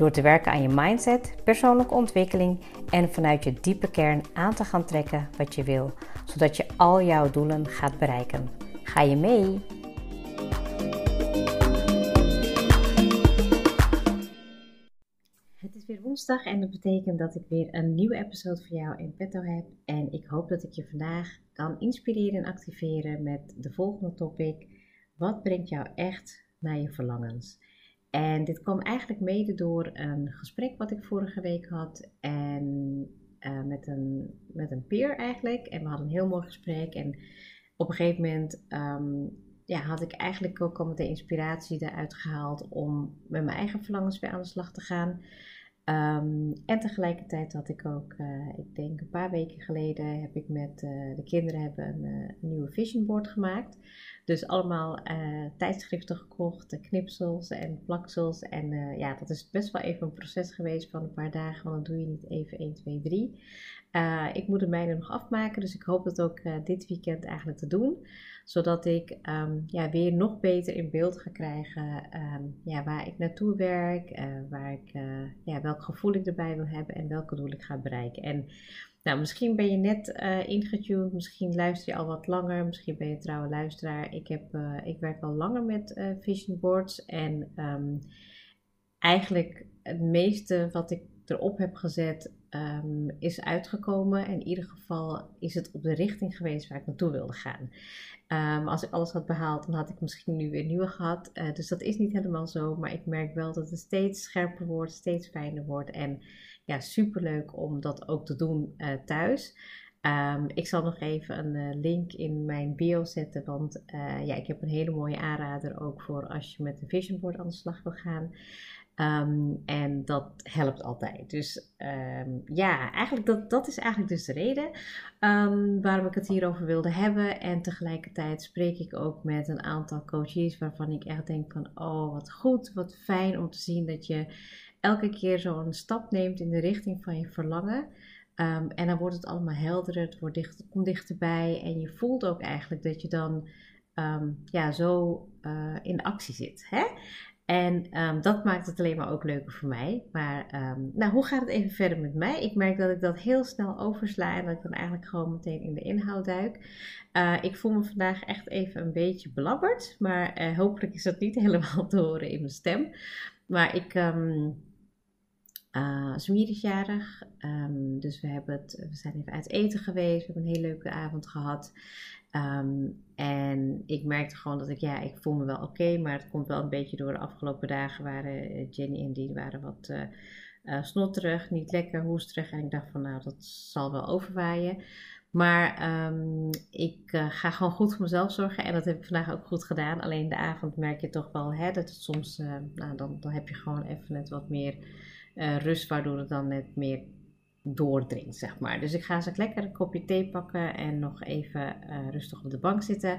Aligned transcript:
Door 0.00 0.10
te 0.10 0.22
werken 0.22 0.52
aan 0.52 0.62
je 0.62 0.68
mindset, 0.68 1.34
persoonlijke 1.44 1.94
ontwikkeling 1.94 2.60
en 2.90 3.12
vanuit 3.12 3.44
je 3.44 3.52
diepe 3.52 3.90
kern 3.90 4.22
aan 4.32 4.54
te 4.54 4.64
gaan 4.64 4.84
trekken 4.84 5.28
wat 5.36 5.54
je 5.54 5.64
wil, 5.64 5.92
zodat 6.24 6.56
je 6.56 6.66
al 6.76 7.02
jouw 7.02 7.30
doelen 7.30 7.66
gaat 7.66 7.98
bereiken. 7.98 8.48
Ga 8.82 9.00
je 9.00 9.16
mee? 9.16 9.60
Het 15.54 15.74
is 15.74 15.86
weer 15.86 16.00
woensdag 16.02 16.44
en 16.44 16.60
dat 16.60 16.70
betekent 16.70 17.18
dat 17.18 17.34
ik 17.34 17.44
weer 17.48 17.74
een 17.74 17.94
nieuwe 17.94 18.16
episode 18.16 18.64
voor 18.66 18.76
jou 18.76 18.98
in 18.98 19.14
petto 19.16 19.42
heb. 19.42 19.64
En 19.84 20.12
ik 20.12 20.26
hoop 20.26 20.48
dat 20.48 20.62
ik 20.62 20.72
je 20.72 20.88
vandaag 20.90 21.38
kan 21.52 21.80
inspireren 21.80 22.44
en 22.44 22.50
activeren 22.50 23.22
met 23.22 23.54
de 23.56 23.72
volgende 23.72 24.14
topic. 24.14 24.66
Wat 25.16 25.42
brengt 25.42 25.68
jou 25.68 25.86
echt 25.94 26.44
naar 26.58 26.78
je 26.78 26.92
verlangens? 26.92 27.58
En 28.10 28.44
dit 28.44 28.62
kwam 28.62 28.80
eigenlijk 28.80 29.20
mede 29.20 29.54
door 29.54 29.90
een 29.92 30.32
gesprek 30.32 30.78
wat 30.78 30.90
ik 30.90 31.04
vorige 31.04 31.40
week 31.40 31.68
had 31.68 32.10
en 32.20 32.64
uh, 33.40 33.62
met, 33.62 33.86
een, 33.86 34.38
met 34.52 34.70
een 34.70 34.86
peer 34.86 35.16
eigenlijk. 35.16 35.66
En 35.66 35.82
we 35.82 35.88
hadden 35.88 36.06
een 36.06 36.12
heel 36.12 36.28
mooi 36.28 36.44
gesprek 36.44 36.94
en 36.94 37.18
op 37.76 37.88
een 37.88 37.94
gegeven 37.94 38.22
moment 38.22 38.64
um, 38.68 39.38
ja, 39.64 39.80
had 39.80 40.02
ik 40.02 40.12
eigenlijk 40.12 40.62
ook 40.62 40.78
al 40.78 40.86
met 40.86 40.96
de 40.96 41.08
inspiratie 41.08 41.82
eruit 41.82 42.14
gehaald 42.14 42.66
om 42.68 43.16
met 43.28 43.44
mijn 43.44 43.56
eigen 43.56 43.82
verlangens 43.82 44.18
weer 44.18 44.30
aan 44.30 44.42
de 44.42 44.48
slag 44.48 44.72
te 44.72 44.80
gaan. 44.80 45.20
Um, 45.84 46.52
en 46.66 46.80
tegelijkertijd 46.80 47.52
had 47.52 47.68
ik 47.68 47.86
ook, 47.86 48.14
uh, 48.18 48.48
ik 48.56 48.74
denk 48.74 49.00
een 49.00 49.08
paar 49.08 49.30
weken 49.30 49.60
geleden, 49.60 50.20
heb 50.20 50.34
ik 50.34 50.48
met 50.48 50.82
uh, 50.82 51.16
de 51.16 51.22
kinderen 51.24 51.60
hebben 51.60 51.88
een, 51.88 52.04
uh, 52.04 52.28
een 52.42 52.48
nieuwe 52.48 52.70
vision 52.70 53.06
board 53.06 53.28
gemaakt. 53.28 53.78
Dus 54.24 54.46
allemaal 54.46 54.98
tijdschriften 55.56 56.16
gekocht, 56.16 56.80
knipsels 56.80 57.48
en 57.48 57.82
plaksels. 57.84 58.38
En 58.38 58.98
ja, 58.98 59.14
dat 59.14 59.30
is 59.30 59.50
best 59.50 59.70
wel 59.70 59.82
even 59.82 60.06
een 60.06 60.12
proces 60.12 60.54
geweest 60.54 60.90
van 60.90 61.02
een 61.02 61.12
paar 61.12 61.30
dagen, 61.30 61.70
want 61.70 61.86
dan 61.86 61.94
doe 61.94 62.04
je 62.04 62.10
niet 62.10 62.30
even 62.30 62.58
1, 62.58 62.74
2, 62.74 63.00
3. 63.00 63.42
ik 64.32 64.48
moet 64.48 64.60
de 64.60 64.68
mijne 64.68 64.94
nog 64.94 65.10
afmaken, 65.10 65.60
dus 65.60 65.74
ik 65.74 65.82
hoop 65.82 66.04
dat 66.04 66.20
ook 66.20 66.40
dit 66.64 66.86
weekend 66.86 67.24
eigenlijk 67.24 67.58
te 67.58 67.66
doen 67.66 68.06
zodat 68.44 68.84
ik 68.84 69.18
um, 69.28 69.62
ja, 69.66 69.90
weer 69.90 70.12
nog 70.12 70.40
beter 70.40 70.74
in 70.74 70.90
beeld 70.90 71.20
ga 71.20 71.30
krijgen 71.30 72.08
um, 72.14 72.60
ja, 72.64 72.84
waar 72.84 73.06
ik 73.06 73.18
naartoe 73.18 73.56
werk, 73.56 74.18
uh, 74.18 74.40
waar 74.48 74.72
ik, 74.72 74.94
uh, 74.94 75.22
ja, 75.44 75.60
welk 75.60 75.82
gevoel 75.82 76.14
ik 76.14 76.26
erbij 76.26 76.56
wil 76.56 76.66
hebben 76.66 76.94
en 76.94 77.08
welke 77.08 77.36
doel 77.36 77.50
ik 77.50 77.62
ga 77.62 77.78
bereiken. 77.78 78.22
En 78.22 78.46
nou, 79.02 79.18
misschien 79.18 79.56
ben 79.56 79.70
je 79.70 79.76
net 79.76 80.20
uh, 80.22 80.48
ingetuned, 80.48 81.12
misschien 81.12 81.54
luister 81.54 81.92
je 81.92 81.98
al 81.98 82.06
wat 82.06 82.26
langer, 82.26 82.66
misschien 82.66 82.96
ben 82.96 83.08
je 83.08 83.18
trouwe 83.18 83.48
luisteraar. 83.48 84.14
Ik, 84.14 84.28
heb, 84.28 84.58
ik 84.84 85.00
werk 85.00 85.22
al 85.22 85.34
langer 85.34 85.62
met 85.62 86.00
vision 86.20 86.60
boards 86.60 87.04
en 87.04 87.52
um, 87.56 87.98
eigenlijk 88.98 89.66
het 89.82 90.00
meeste 90.00 90.68
wat 90.72 90.90
ik 90.90 91.02
erop 91.24 91.58
heb 91.58 91.74
gezet 91.74 92.32
um, 92.50 93.10
is 93.18 93.40
uitgekomen. 93.40 94.26
In 94.26 94.46
ieder 94.46 94.64
geval 94.64 95.28
is 95.38 95.54
het 95.54 95.70
op 95.72 95.82
de 95.82 95.94
richting 95.94 96.36
geweest 96.36 96.68
waar 96.68 96.78
ik 96.78 96.86
naartoe 96.86 97.10
wilde 97.10 97.32
gaan. 97.32 97.70
Um, 98.28 98.68
als 98.68 98.82
ik 98.82 98.90
alles 98.90 99.12
had 99.12 99.26
behaald, 99.26 99.66
dan 99.66 99.74
had 99.74 99.90
ik 99.90 100.00
misschien 100.00 100.36
nu 100.36 100.50
weer 100.50 100.64
nieuwe 100.64 100.86
gehad. 100.88 101.30
Uh, 101.34 101.52
dus 101.52 101.68
dat 101.68 101.80
is 101.80 101.98
niet 101.98 102.12
helemaal 102.12 102.46
zo. 102.46 102.76
Maar 102.76 102.92
ik 102.92 103.06
merk 103.06 103.34
wel 103.34 103.52
dat 103.52 103.70
het 103.70 103.78
steeds 103.78 104.22
scherper 104.22 104.66
wordt, 104.66 104.92
steeds 104.92 105.28
fijner 105.28 105.64
wordt. 105.64 105.90
En 105.90 106.22
ja, 106.64 106.80
superleuk 106.80 107.56
om 107.56 107.80
dat 107.80 108.08
ook 108.08 108.26
te 108.26 108.36
doen 108.36 108.74
uh, 108.78 108.88
thuis. 109.04 109.58
Um, 110.06 110.46
ik 110.54 110.66
zal 110.66 110.82
nog 110.82 110.98
even 110.98 111.38
een 111.38 111.54
uh, 111.54 111.80
link 111.80 112.12
in 112.12 112.44
mijn 112.44 112.74
bio 112.74 113.04
zetten, 113.04 113.44
want 113.44 113.82
ja, 114.24 114.34
ik 114.34 114.46
heb 114.46 114.62
een 114.62 114.68
hele 114.68 114.90
mooie 114.90 115.18
aanrader 115.18 115.80
ook 115.80 116.02
voor 116.02 116.26
als 116.26 116.56
je 116.56 116.62
met 116.62 116.82
een 116.82 116.88
vision 116.88 117.20
board 117.20 117.38
aan 117.38 117.46
de 117.46 117.52
slag 117.52 117.82
wil 117.82 117.92
gaan. 117.92 118.30
Um, 119.00 119.62
en 119.64 120.04
dat 120.04 120.32
helpt 120.42 120.82
altijd. 120.82 121.30
Dus 121.30 121.72
um, 121.78 122.42
ja, 122.44 122.92
eigenlijk 122.92 123.26
dat, 123.26 123.50
dat 123.50 123.68
is 123.68 123.78
eigenlijk 123.78 124.12
dus 124.12 124.24
de 124.24 124.32
reden 124.32 124.70
um, 125.20 125.82
waarom 125.82 126.06
ik 126.06 126.14
het 126.14 126.28
hierover 126.28 126.66
wilde 126.66 126.90
hebben. 126.90 127.40
En 127.40 127.62
tegelijkertijd 127.62 128.42
spreek 128.42 128.78
ik 128.78 128.96
ook 128.96 129.24
met 129.24 129.48
een 129.48 129.62
aantal 129.62 130.04
coaches 130.04 130.58
waarvan 130.58 130.90
ik 130.90 131.04
echt 131.04 131.26
denk 131.26 131.52
van, 131.52 131.70
oh 131.74 132.12
wat 132.12 132.32
goed, 132.32 132.72
wat 132.72 132.96
fijn 132.96 133.38
om 133.38 133.50
te 133.50 133.58
zien 133.58 133.86
dat 133.86 134.06
je 134.06 134.26
elke 134.80 135.08
keer 135.08 135.38
zo'n 135.38 135.72
stap 135.72 136.10
neemt 136.10 136.40
in 136.40 136.50
de 136.50 136.60
richting 136.60 137.02
van 137.02 137.18
je 137.18 137.28
verlangen. 137.28 137.88
en 138.34 138.86
dan 138.86 138.98
wordt 138.98 139.16
het 139.16 139.26
allemaal 139.26 139.54
helderder, 139.54 140.02
het 140.02 140.18
wordt 140.18 140.34
dicht, 140.34 140.64
komt 140.70 140.84
dichterbij 140.84 141.60
en 141.64 141.80
je 141.80 141.88
voelt 141.88 142.24
ook 142.24 142.40
eigenlijk 142.40 142.82
dat 142.82 143.02
je 143.02 143.08
dan 143.08 143.48
ja, 144.44 144.72
zo 144.72 145.20
uh, 145.42 145.76
in 145.82 146.02
actie 146.02 146.34
zit. 146.34 146.66
Hè? 146.70 146.84
En 147.50 147.98
um, 148.02 148.22
dat 148.22 148.44
maakt 148.44 148.66
het 148.66 148.78
alleen 148.78 148.96
maar 148.96 149.10
ook 149.10 149.24
leuker 149.24 149.52
voor 149.52 149.68
mij. 149.68 150.04
Maar 150.12 150.46
um, 150.54 150.90
nou, 150.94 151.12
hoe 151.12 151.26
gaat 151.26 151.40
het 151.40 151.48
even 151.48 151.70
verder 151.70 151.98
met 151.98 152.14
mij? 152.14 152.42
Ik 152.42 152.54
merk 152.54 152.78
dat 152.78 152.90
ik 152.90 153.00
dat 153.00 153.18
heel 153.18 153.44
snel 153.44 153.78
oversla 153.78 154.36
en 154.36 154.44
dat 154.44 154.54
ik 154.54 154.62
dan 154.62 154.72
eigenlijk 154.72 155.06
gewoon 155.06 155.32
meteen 155.32 155.60
in 155.60 155.74
de 155.74 155.80
inhoud 155.80 156.24
duik. 156.24 156.58
Uh, 157.12 157.36
ik 157.40 157.56
voel 157.56 157.72
me 157.72 157.82
vandaag 157.82 158.22
echt 158.22 158.48
even 158.48 158.82
een 158.82 158.92
beetje 158.92 159.30
belabberd. 159.34 159.96
Maar 159.98 160.40
uh, 160.40 160.58
hopelijk 160.58 160.94
is 160.94 161.02
dat 161.02 161.20
niet 161.20 161.34
helemaal 161.44 161.86
te 161.86 161.98
horen 161.98 162.28
in 162.28 162.38
mijn 162.38 162.50
stem. 162.50 162.90
Maar 163.46 163.74
ik. 163.74 163.94
Um, 163.94 164.68
uh, 165.72 166.14
dus 167.98 168.20
we, 168.20 168.28
hebben 168.28 168.54
het, 168.54 168.86
we 168.90 168.96
zijn 168.96 169.14
even 169.16 169.32
uit 169.32 169.50
eten 169.50 169.78
geweest. 169.78 170.26
We 170.26 170.32
hebben 170.32 170.42
een 170.42 170.56
hele 170.56 170.68
leuke 170.68 170.90
avond 170.90 171.28
gehad. 171.28 171.72
Um, 172.32 173.02
en 173.14 173.82
ik 173.86 174.04
merkte 174.04 174.36
gewoon 174.36 174.58
dat 174.58 174.68
ik, 174.68 174.78
ja, 174.78 175.00
ik 175.00 175.18
voel 175.18 175.34
me 175.34 175.44
wel 175.44 175.62
oké, 175.62 175.98
maar 175.98 176.12
het 176.12 176.30
komt 176.30 176.46
wel 176.46 176.62
een 176.62 176.68
beetje 176.68 176.96
door 176.96 177.12
de 177.12 177.18
afgelopen 177.18 177.68
dagen 177.68 178.04
waren 178.04 178.50
eh, 178.50 178.70
Jenny 178.70 179.00
en 179.00 179.12
die 179.12 179.32
waren 179.32 179.60
wat 179.60 179.88
uh, 179.90 180.02
uh, 180.64 180.82
snotterig, 180.82 181.50
niet 181.50 181.72
lekker, 181.72 182.02
hoesterig. 182.02 182.50
En 182.50 182.58
ik 182.58 182.70
dacht 182.70 182.90
van, 182.90 183.02
nou, 183.02 183.22
dat 183.22 183.44
zal 183.44 183.92
wel 183.92 184.06
overwaaien. 184.06 184.82
Maar 185.30 185.96
um, 186.06 186.50
ik 186.70 187.00
ga 187.28 187.50
gewoon 187.50 187.72
goed 187.72 187.92
voor 187.92 188.02
mezelf 188.02 188.32
zorgen 188.32 188.64
en 188.64 188.72
dat 188.72 188.84
heb 188.84 188.96
ik 188.96 189.04
vandaag 189.04 189.32
ook 189.32 189.46
goed 189.46 189.64
gedaan. 189.64 190.00
Alleen 190.00 190.28
de 190.28 190.36
avond 190.36 190.76
merk 190.76 191.00
je 191.00 191.10
toch 191.10 191.32
wel 191.32 191.54
hè, 191.54 191.72
dat 191.72 191.88
het 191.88 192.02
soms, 192.02 192.38
nou, 192.74 192.96
dan, 192.96 193.16
dan 193.20 193.32
heb 193.32 193.48
je 193.48 193.54
gewoon 193.54 193.82
even 193.82 194.12
net 194.12 194.28
wat 194.28 194.48
meer 194.48 194.74
uh, 195.40 195.56
rust, 195.56 195.88
waardoor 195.88 196.18
het 196.18 196.28
dan 196.28 196.48
net 196.48 196.76
meer 196.76 197.02
doordringt, 197.62 198.36
zeg 198.36 198.58
maar. 198.58 198.80
Dus 198.80 198.94
ik 198.94 199.04
ga 199.04 199.20
zo 199.20 199.30
lekker 199.34 199.64
een 199.64 199.72
kopje 199.72 200.04
thee 200.04 200.30
pakken 200.30 200.76
en 200.76 200.98
nog 200.98 201.22
even 201.22 201.76
uh, 201.88 202.08
rustig 202.10 202.44
op 202.44 202.50
de 202.50 202.58
bank 202.58 202.82
zitten. 202.82 203.18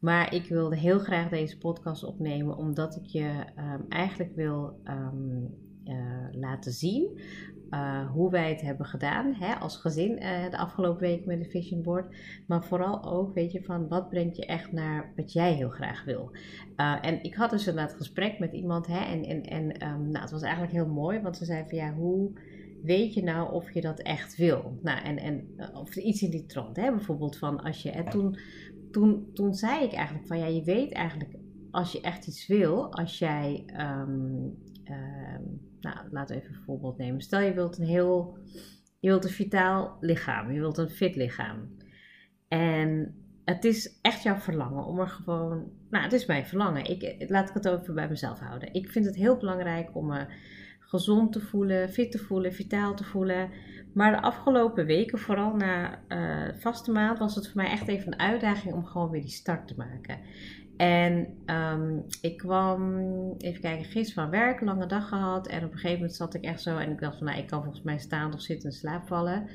Maar 0.00 0.34
ik 0.34 0.48
wilde 0.48 0.76
heel 0.76 0.98
graag 0.98 1.28
deze 1.28 1.58
podcast 1.58 2.04
opnemen, 2.04 2.56
omdat 2.56 2.96
ik 2.96 3.06
je 3.06 3.44
um, 3.56 3.86
eigenlijk 3.88 4.34
wil 4.34 4.80
um, 4.84 5.54
uh, 5.84 6.28
laten 6.30 6.72
zien 6.72 7.20
uh, 7.70 8.10
hoe 8.10 8.30
wij 8.30 8.48
het 8.50 8.60
hebben 8.60 8.86
gedaan 8.86 9.34
hè, 9.34 9.54
als 9.54 9.76
gezin 9.76 10.16
de 10.50 10.58
afgelopen 10.58 11.00
week 11.00 11.26
met 11.26 11.42
de 11.42 11.50
Vision 11.50 11.82
Board. 11.82 12.14
Maar 12.46 12.64
vooral 12.64 13.04
ook, 13.04 13.34
weet 13.34 13.52
je, 13.52 13.62
van 13.62 13.88
wat 13.88 14.08
brengt 14.08 14.36
je 14.36 14.46
echt 14.46 14.72
naar 14.72 15.12
wat 15.16 15.32
jij 15.32 15.52
heel 15.52 15.68
graag 15.68 16.04
wil. 16.04 16.30
en 16.76 17.22
ik 17.22 17.34
had 17.34 17.50
dus 17.50 17.66
inderdaad 17.66 17.96
gesprek 17.96 18.38
met 18.38 18.52
iemand 18.52 18.86
hè, 18.86 18.98
en, 18.98 19.24
en, 19.24 19.42
en 19.42 19.88
um, 19.88 20.08
nou, 20.08 20.20
het 20.20 20.30
was 20.30 20.42
eigenlijk 20.42 20.72
heel 20.72 20.88
mooi, 20.88 21.20
want 21.20 21.36
ze 21.36 21.44
zei 21.44 21.64
van 21.68 21.78
ja, 21.78 21.92
hoe 21.92 22.32
weet 22.82 23.14
je 23.14 23.22
nou 23.22 23.52
of 23.52 23.70
je 23.70 23.80
dat 23.80 24.00
echt 24.00 24.36
wil? 24.36 24.78
Nou, 24.82 25.02
en, 25.04 25.18
en 25.18 25.48
eh, 25.56 25.80
of 25.80 25.96
iets 25.96 26.22
in 26.22 26.30
die 26.30 26.46
trant, 26.46 26.76
hè? 26.76 26.90
bijvoorbeeld 26.90 27.36
van 27.36 27.62
als 27.62 27.82
je. 27.82 27.90
En 27.90 28.04
toen, 28.04 28.38
toen, 28.90 29.30
toen 29.34 29.54
zei 29.54 29.84
ik 29.84 29.92
eigenlijk 29.92 30.26
van 30.26 30.38
ja, 30.38 30.46
je 30.46 30.62
weet 30.62 30.92
eigenlijk 30.92 31.34
als 31.70 31.92
je 31.92 32.00
echt 32.00 32.26
iets 32.26 32.46
wil, 32.46 32.92
als 32.92 33.18
jij. 33.18 33.64
Um, 33.80 34.56
um, 34.84 35.66
nou, 35.80 35.96
laten 36.10 36.36
we 36.36 36.42
even 36.42 36.54
een 36.54 36.62
voorbeeld 36.62 36.98
nemen. 36.98 37.20
Stel 37.20 37.40
je 37.40 37.54
wilt 37.54 37.78
een 37.78 37.86
heel. 37.86 38.38
Je 39.00 39.08
wilt 39.08 39.24
een 39.24 39.30
vitaal 39.30 39.96
lichaam, 40.00 40.52
je 40.52 40.60
wilt 40.60 40.78
een 40.78 40.90
fit 40.90 41.16
lichaam. 41.16 41.76
En 42.48 43.14
het 43.44 43.64
is 43.64 43.98
echt 44.02 44.22
jouw 44.22 44.36
verlangen 44.36 44.84
om 44.84 44.98
er 44.98 45.08
gewoon. 45.08 45.72
Nou, 45.90 46.04
het 46.04 46.12
is 46.12 46.26
mijn 46.26 46.46
verlangen. 46.46 46.84
Ik, 46.84 47.24
laat 47.28 47.48
ik 47.48 47.54
het 47.54 47.68
over 47.68 47.94
bij 47.94 48.08
mezelf 48.08 48.38
houden. 48.38 48.72
Ik 48.72 48.90
vind 48.90 49.04
het 49.04 49.16
heel 49.16 49.36
belangrijk 49.36 49.96
om 49.96 50.06
me 50.06 50.26
gezond 50.88 51.32
te 51.32 51.40
voelen, 51.40 51.88
fit 51.88 52.10
te 52.10 52.18
voelen, 52.18 52.52
vitaal 52.52 52.94
te 52.94 53.04
voelen. 53.04 53.50
Maar 53.94 54.10
de 54.10 54.22
afgelopen 54.22 54.86
weken, 54.86 55.18
vooral 55.18 55.54
na 55.54 56.00
uh, 56.08 56.54
vaste 56.58 56.92
maand, 56.92 57.18
was 57.18 57.34
het 57.34 57.46
voor 57.46 57.62
mij 57.62 57.70
echt 57.70 57.88
even 57.88 58.12
een 58.12 58.18
uitdaging 58.18 58.74
om 58.74 58.84
gewoon 58.84 59.10
weer 59.10 59.20
die 59.20 59.30
start 59.30 59.68
te 59.68 59.74
maken. 59.76 60.18
En 60.76 61.26
um, 61.46 62.04
ik 62.20 62.36
kwam, 62.36 63.00
even 63.38 63.60
kijken, 63.60 63.84
gisteren 63.84 64.22
van 64.22 64.30
werk, 64.40 64.60
lange 64.60 64.86
dag 64.86 65.08
gehad. 65.08 65.46
En 65.46 65.64
op 65.64 65.72
een 65.72 65.78
gegeven 65.78 65.98
moment 65.98 66.14
zat 66.14 66.34
ik 66.34 66.44
echt 66.44 66.62
zo 66.62 66.76
en 66.76 66.90
ik 66.90 67.00
dacht 67.00 67.16
van, 67.16 67.26
nou, 67.26 67.38
ik 67.38 67.46
kan 67.46 67.62
volgens 67.62 67.84
mij 67.84 67.98
staan 67.98 68.34
of 68.34 68.40
zitten 68.40 68.70
en 68.70 68.76
slaap 68.76 69.06
vallen. 69.06 69.48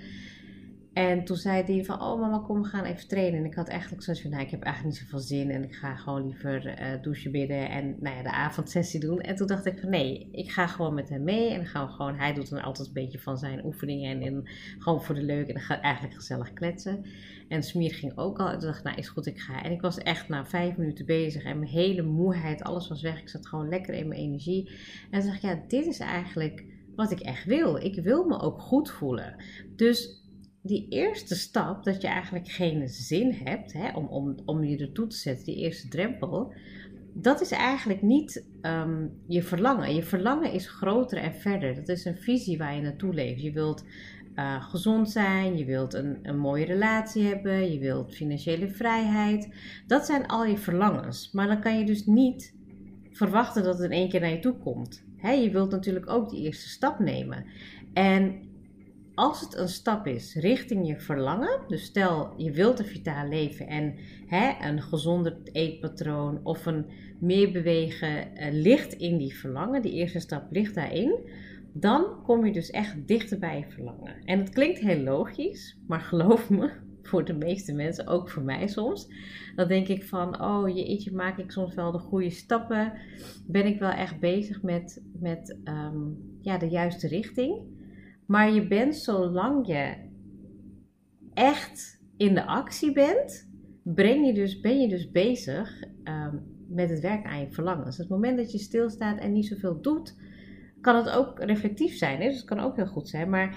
En 0.94 1.24
toen 1.24 1.38
zei 1.38 1.66
die 1.66 1.86
van, 1.86 2.02
oh 2.02 2.20
mama, 2.20 2.38
kom 2.38 2.62
we 2.62 2.68
gaan 2.68 2.84
even 2.84 3.08
trainen. 3.08 3.40
En 3.40 3.46
ik 3.46 3.54
had 3.54 3.68
eigenlijk 3.68 4.04
zoiets 4.04 4.22
van, 4.22 4.32
nou, 4.32 4.44
ik 4.44 4.52
heb 4.52 4.64
eigenlijk 4.64 4.96
niet 4.96 5.04
zoveel 5.04 5.26
zin. 5.26 5.52
En 5.52 5.64
ik 5.64 5.76
ga 5.76 5.96
gewoon 5.96 6.26
liever 6.26 6.80
uh, 6.82 7.02
douchen 7.02 7.32
bidden 7.32 7.70
en 7.70 7.96
nou 8.00 8.16
ja, 8.16 8.24
de 8.24 8.32
avondsessie 8.32 9.00
doen. 9.00 9.20
En 9.20 9.36
toen 9.36 9.48
dacht 9.48 9.66
ik 9.66 9.80
van, 9.80 9.90
nee, 9.90 10.30
ik 10.32 10.52
ga 10.52 10.68
gewoon 10.68 10.94
met 10.94 11.10
hem 11.10 11.24
mee. 11.24 11.50
En 11.50 11.56
dan 11.56 11.66
gaan 11.66 11.86
we 11.86 11.92
gewoon, 11.92 12.16
hij 12.16 12.34
doet 12.34 12.50
dan 12.50 12.62
altijd 12.62 12.88
een 12.88 12.94
beetje 12.94 13.20
van 13.20 13.38
zijn 13.38 13.66
oefeningen. 13.66 14.12
En, 14.12 14.22
en 14.22 14.44
gewoon 14.80 15.04
voor 15.04 15.16
de 15.16 15.24
leuk. 15.24 15.48
En 15.48 15.54
dan 15.54 15.64
gaat 15.64 15.82
eigenlijk 15.82 16.16
gezellig 16.16 16.54
kletsen. 16.54 17.06
En 17.48 17.64
Smier 17.64 17.94
ging 17.94 18.18
ook 18.18 18.40
al. 18.40 18.50
En 18.50 18.60
toen 18.60 18.68
dacht 18.68 18.80
ik, 18.80 18.86
nou, 18.86 18.98
is 18.98 19.10
goed, 19.10 19.26
ik 19.26 19.40
ga. 19.40 19.64
En 19.64 19.72
ik 19.72 19.82
was 19.82 19.98
echt 19.98 20.30
na 20.30 20.46
vijf 20.46 20.78
minuten 20.78 21.06
bezig. 21.06 21.44
En 21.44 21.60
mijn 21.60 21.72
hele 21.72 22.02
moeheid, 22.02 22.64
alles 22.64 22.88
was 22.88 23.02
weg. 23.02 23.22
Ik 23.22 23.30
zat 23.30 23.48
gewoon 23.48 23.70
lekker 23.70 23.94
in 23.94 24.08
mijn 24.08 24.22
energie. 24.22 24.70
En 25.12 25.20
toen 25.20 25.30
dacht 25.30 25.44
ik, 25.44 25.50
ja, 25.50 25.64
dit 25.68 25.86
is 25.86 26.00
eigenlijk 26.00 26.66
wat 26.96 27.12
ik 27.12 27.20
echt 27.20 27.46
wil. 27.46 27.76
Ik 27.76 28.04
wil 28.04 28.26
me 28.26 28.40
ook 28.40 28.60
goed 28.60 28.92
voelen. 28.92 29.36
Dus 29.76 30.23
die 30.66 30.86
eerste 30.90 31.36
stap, 31.36 31.84
dat 31.84 32.02
je 32.02 32.08
eigenlijk 32.08 32.48
geen 32.48 32.90
zin 32.90 33.32
hebt 33.44 33.74
hè, 33.74 33.96
om, 33.96 34.06
om, 34.06 34.36
om 34.46 34.64
je 34.64 34.78
ertoe 34.78 35.08
te 35.08 35.16
zetten, 35.16 35.46
die 35.46 35.56
eerste 35.56 35.88
drempel, 35.88 36.54
dat 37.14 37.42
is 37.42 37.52
eigenlijk 37.52 38.02
niet 38.02 38.46
um, 38.62 39.12
je 39.28 39.44
verlangen. 39.44 39.96
Je 39.96 40.04
verlangen 40.04 40.52
is 40.52 40.68
groter 40.68 41.18
en 41.18 41.34
verder. 41.34 41.76
Dat 41.76 41.90
is 41.90 42.06
een 42.06 42.18
visie 42.18 42.58
waar 42.58 42.76
je 42.76 42.82
naartoe 42.82 43.14
leeft. 43.14 43.42
Je 43.42 43.52
wilt 43.52 43.86
uh, 44.36 44.70
gezond 44.70 45.12
zijn, 45.12 45.58
je 45.58 45.66
wilt 45.66 45.94
een, 45.94 46.20
een 46.22 46.38
mooie 46.38 46.66
relatie 46.66 47.24
hebben, 47.24 47.72
je 47.72 47.80
wilt 47.80 48.16
financiële 48.16 48.70
vrijheid. 48.70 49.50
Dat 49.88 50.06
zijn 50.06 50.28
al 50.28 50.46
je 50.46 50.58
verlangens. 50.58 51.32
Maar 51.32 51.48
dan 51.48 51.62
kan 51.62 51.80
je 51.80 51.86
dus 51.86 52.06
niet 52.06 52.56
verwachten 53.12 53.64
dat 53.64 53.78
het 53.78 53.92
in 53.92 53.98
één 53.98 54.10
keer 54.10 54.20
naar 54.20 54.30
je 54.30 54.40
toe 54.40 54.58
komt. 54.58 55.04
Je 55.22 55.50
wilt 55.52 55.72
natuurlijk 55.72 56.10
ook 56.10 56.30
die 56.30 56.42
eerste 56.42 56.70
stap 56.70 57.00
nemen. 57.00 57.46
En 57.94 58.42
als 59.16 59.42
het 59.42 59.58
een 59.58 59.70
stap 59.70 60.08
is 60.08 60.36
richting 60.36 60.88
je 60.88 61.00
verlangen, 61.00 61.60
dus 61.68 61.84
stel 61.84 62.34
je 62.38 62.52
wilt 62.52 62.80
een 62.80 62.86
vitaal 62.86 63.28
leven 63.28 63.68
en 63.68 63.96
hè, 64.28 64.68
een 64.68 64.82
gezonder 64.82 65.38
eetpatroon 65.52 66.40
of 66.44 66.66
een 66.66 66.86
meer 67.20 67.52
bewegen 67.52 68.28
uh, 68.36 68.48
ligt 68.52 68.94
in 68.94 69.18
die 69.18 69.36
verlangen, 69.36 69.82
die 69.82 69.92
eerste 69.92 70.20
stap 70.20 70.52
ligt 70.52 70.76
daarin, 70.76 71.20
dan 71.74 72.24
kom 72.24 72.46
je 72.46 72.52
dus 72.52 72.70
echt 72.70 73.08
dichter 73.08 73.40
bij 73.40 73.58
je 73.58 73.74
verlangen. 73.74 74.16
En 74.26 74.40
het 74.40 74.50
klinkt 74.50 74.80
heel 74.80 75.04
logisch, 75.04 75.78
maar 75.88 76.02
geloof 76.12 76.50
me, 76.50 76.72
voor 77.02 77.26
de 77.26 77.34
meeste 77.34 77.74
mensen, 77.74 78.08
ook 78.08 78.30
voor 78.30 78.44
mij 78.44 78.68
soms, 78.68 79.08
dan 79.56 79.68
denk 79.68 79.88
ik 79.88 80.04
van, 80.04 80.42
oh 80.42 80.76
jeetje, 80.76 81.12
maak 81.12 81.38
ik 81.38 81.52
soms 81.52 81.74
wel 81.74 81.92
de 81.92 82.00
goede 82.00 82.30
stappen? 82.30 82.94
Ben 83.48 83.66
ik 83.66 83.80
wel 83.80 83.92
echt 83.92 84.20
bezig 84.20 84.62
met, 84.62 85.02
met 85.20 85.58
um, 85.64 86.38
ja, 86.42 86.58
de 86.58 86.70
juiste 86.70 87.08
richting? 87.08 87.62
Maar 88.28 88.54
je 88.54 88.68
bent 88.68 88.96
zolang 88.96 89.68
je 89.68 89.96
echt 91.34 92.02
in 92.18 92.34
de 92.34 92.46
actie 92.46 92.92
bent, 92.92 93.50
breng 93.84 94.26
je 94.26 94.34
dus, 94.34 94.60
ben 94.60 94.80
je 94.82 94.88
dus 94.88 95.12
bezig 95.12 95.84
um, 96.04 96.44
met 96.68 96.90
het 96.90 97.00
werk 97.00 97.26
aan 97.26 97.40
je 97.40 97.52
verlangens. 97.52 97.98
Het 97.98 98.10
moment 98.10 98.38
dat 98.38 98.52
je 98.52 98.58
stilstaat 98.58 99.20
en 99.20 99.32
niet 99.32 99.48
zoveel 99.48 99.82
doet, 99.82 100.16
kan 100.82 100.96
het 100.96 101.10
ook 101.10 101.40
reflectief 101.40 101.98
zijn. 101.98 102.22
Hè? 102.22 102.28
Dus 102.28 102.38
het 102.38 102.46
kan 102.46 102.60
ook 102.60 102.76
heel 102.76 102.88
goed 102.88 103.10
zijn. 103.10 103.30
Maar 103.30 103.56